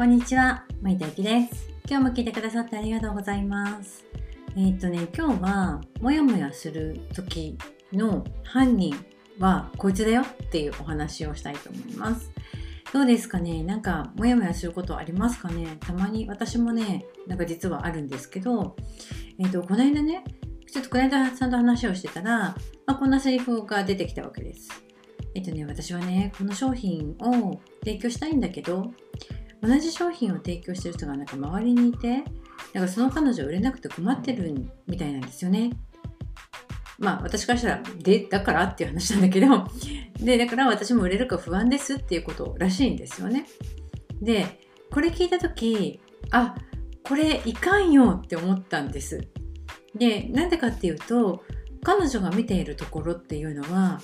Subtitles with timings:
[0.00, 1.68] こんにちは、森田ゆきです。
[1.86, 4.06] 今日も聞いてくださってありがとうございます。
[4.56, 7.58] えーっとね、今日は、もやもやする時
[7.92, 8.94] の犯人
[9.38, 12.30] はこいつだよっていうお話をしたいと思います。
[12.94, 13.62] どうですかね？
[13.62, 15.76] なんか、もやもやすることありますかね？
[15.80, 18.76] たまに私もね、なんか実はあるんですけど、
[19.38, 20.24] えーっと、この間ね、
[20.66, 22.56] ちょっとこの間さんと話をしてたら、ま
[22.86, 24.70] あ、こんなセリフが出てきたわけです。
[25.34, 28.94] えっとね、私はね、この商品を提供したいんだけど、
[29.62, 32.24] 同じ商品を提供してる人がなんか周りにいて、
[32.72, 34.54] なんかその彼女売れなくて困ってる
[34.86, 35.70] みたいなんですよね。
[36.98, 39.66] まあ私からしたら、で、だからっていう話なんだけど、
[40.24, 43.46] で、だから私も売れるか不安ですっていうことらしいんですよね。
[44.20, 44.60] で、
[44.90, 46.54] これ聞いたとき、あ、
[47.04, 49.28] これいかんよって思ったんです。
[49.94, 51.44] で、なんでかっていうと、
[51.82, 54.00] 彼女が見ているところっていうのは、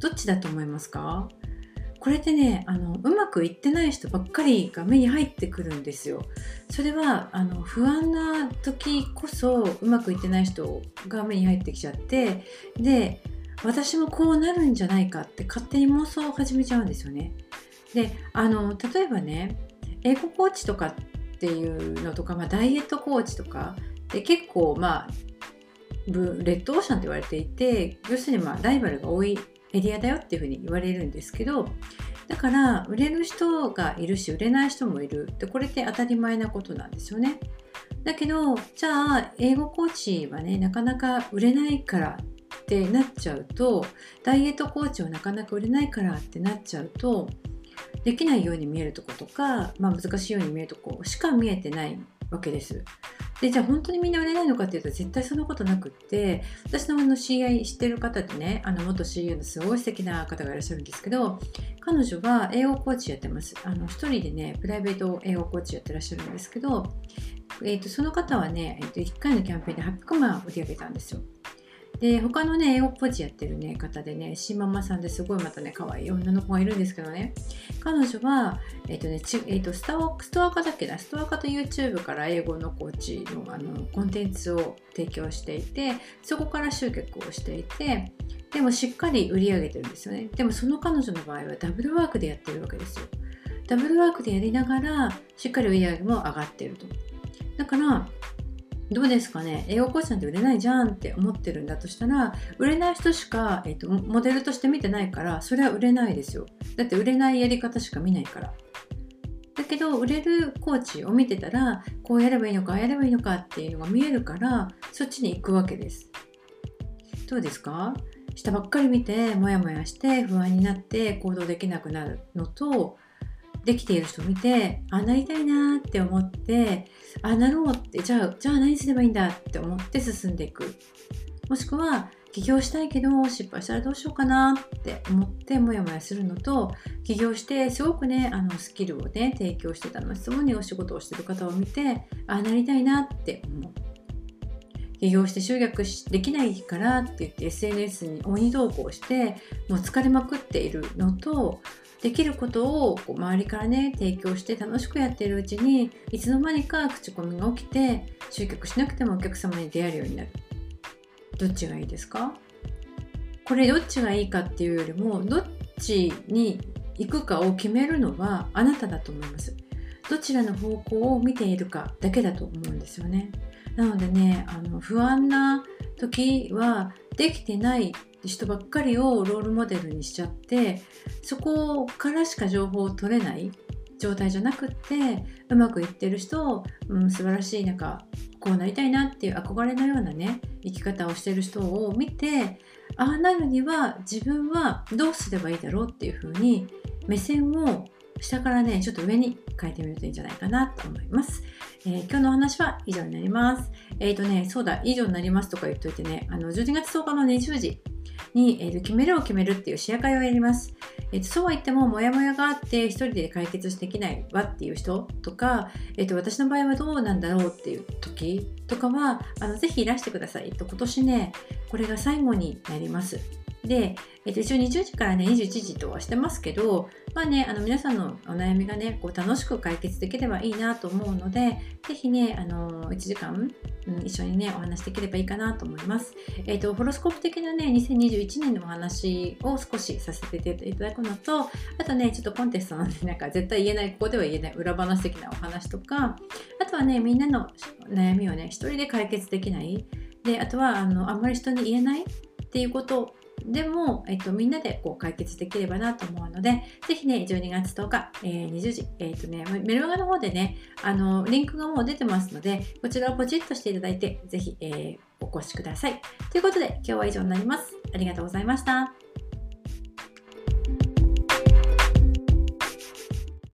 [0.00, 1.28] どっちだと思いますか？
[2.00, 6.24] これってねあのうまくいってない人ばっかりが目に入ってくるんですよ。
[6.70, 12.44] それはあの不安な時こそうまくいってない人が目に入ってきちゃって
[12.76, 13.22] で
[13.62, 17.32] 私もこうなるんじゃないかって勝手に妄想を始めちゃうんですよね。
[17.94, 19.56] であの例えばね
[20.02, 20.86] 英語コーチとか
[21.34, 23.76] っていうのとか、まあ、ダイエットコーチとか
[24.08, 25.08] で結構まあ
[26.06, 26.12] レ
[26.54, 29.38] ッドオーシャンって言われていて要するにまあライバルが多い
[29.72, 31.68] エリアだよっていうふうに言われるんですけど
[32.28, 37.40] だから売れる人がいるし売れない人もいるでこれって当たり前なことなんですよね
[38.04, 42.18] だけどじゃあ英語コーチはねなかなか売れないから
[42.62, 43.84] ってなっちゃうと
[44.24, 47.28] ダイエットコーチはなかなか売れないからってなっちゃうと
[48.04, 51.98] できないように見えるとことか、まあ、難しいように見えるとこしか見えてない
[52.30, 52.84] わけです。
[53.40, 61.38] でじゃあ本当にみんな売れないのかっていうと絶対そんなことなくって私のあの知り合い知ってる方でねあの元 CEO のすごい素敵な方がいらっしゃるんですけど
[61.80, 63.54] 彼女は英語コーチやってます。
[63.64, 66.92] あの一人でねプライベート英語コーチやってらっしゃるんですけど、
[67.62, 71.20] えー、とその方はね、えー、と1回のキャンペーンで800万売り上げたんですよ。
[72.00, 77.34] で他のね英語コーチやってる、ね、方でねシーママさんですごいまたね可愛い女の子がいるんですけどね。
[77.80, 80.98] 彼女は、えーとねちえー、とスタストア化だっけな？
[80.98, 88.12] ストア化と YouTube から英語のコーチのあのコンテンツを提供していてそこから集客をしていて
[88.50, 90.28] でもしっかり売り上げてるんですよね。
[90.34, 93.06] でもその彼女の場合はダブルワークでやってるわけですよ。
[93.68, 96.86] ダブルワークでやりながらしっかり売り上げも上がってると。
[97.56, 98.08] だから
[98.90, 99.64] どうですかね？
[99.68, 106.46] 英語コーチなんて売れないじゃんって思ってるんだとしたら売れない人しか、えーと、モデルとして見てないからそれは売れないですよ。
[106.76, 108.52] だって売れないやり方しか見ないから。
[109.56, 116.10] だけど売れるコーチを見てたらこうやればいいのかああやればいいのかっていうのが見えるからそっちに行くわけです。
[117.28, 117.94] どうですか？
[118.34, 122.96] 下ばっかり見てモヤモヤして不安になって行動できなくなるのと
[123.64, 126.86] できている人を見てあなりたいなって思って
[127.22, 130.74] あなろうってじゃあじゃあ何すればいいんだって思って進んでいく。
[131.48, 136.70] もしくは起業したいけど失敗したらどうしようかなって思ってモヤモヤするのと
[137.02, 143.89] 起業してすごくねあのスキルをね提供してたの質問にお仕事をしてる方を見てあなりたいなって思う。
[145.00, 149.36] 起業して集客できないからって言って SNS に鬼投稿して
[149.68, 151.60] もう疲れまくっているのと
[152.02, 160.30] できることをこう周りからね提供して楽しくやっているうちにいつの間にか口コミが起きて集客しなくてもお客様に出会えるようになる。
[161.38, 162.34] どっちがいいですか？
[163.44, 165.44] これどっちがいいかっていうよりもどっ
[165.80, 166.60] ちに
[166.98, 169.56] 行くかを決めるのはあなただと思います。
[170.08, 173.30] どちらの方向を見ているかだけだと思うんですよね。
[173.80, 175.64] なのでねあの不安な
[175.98, 177.92] 時はできてない
[178.22, 180.82] 人ばっかりをロールモデルにしちゃって
[181.22, 183.50] そこからしか情報を取れない
[183.98, 188.04] 状態じゃなくってうまくいってる人、うん、素晴らしいなんか
[188.38, 192.60] こうなりたいなっていう憧れのようなね生き方をしてる人を見て
[192.96, 196.66] ああなるには自分はどうすればいいだろうっていうふうに
[197.06, 197.86] 目線を
[198.20, 201.42] 下からねちょっと上に変えてみるといいんじゃないかなと思います。
[201.86, 203.70] えー、今日のお話は以上になります。
[203.98, 207.80] えっ、ー、とね、そうだ、以上になりますとか言っといてね、あの12月10日の20時
[208.34, 210.74] に、えーと、決めるを決めるっていうシェア会をやります。
[211.12, 220.44] えーと、そうは言っても、モヤモヤがあって一人で解決できないわっていう人とか、えーと、私の場合はどうなんだろうっていう時とかは、あのぜひいらしてください。
[220.46, 221.32] えっと、今年ね、
[221.70, 223.18] これが最後になります。
[223.70, 223.94] で、
[224.26, 231.56] えっと、一応20時からね、21時とはしてますけど、まあね、あの皆さんのお悩みがね、こう楽しく解決できればいいなと思うので、
[231.86, 233.48] ぜひね、あの1時間、
[233.86, 236.12] うん、一緒にね、お話できればいいかなと思います。
[236.46, 241.48] えっと、ホロスコープ的なね、2021年のお話を少しさせていただくのと、あ
[241.86, 246.16] とね、ちょっとコンテストのね、 なんか絶対言えない、ここでは言えない裏話的なお話とか、
[246.60, 247.46] あとはね、みんなの
[247.88, 249.86] 悩みをね、一人で解決できない、
[250.24, 252.04] であとはあのあんまり人に言えないっ
[252.50, 253.14] ていうこと
[253.46, 266.00] でも、えっと、みんなでこう解決できればなと思うので、ぜひね、12月10日、えー、20時、えっとね、メルマガの方でね、あの、リンクがもう出てますので、こちらをポチッとしていただいて、ぜひ、えー、お越しください。
[266.30, 267.76] ということで、今日は以上になります。
[267.94, 268.92] ありがとうございました。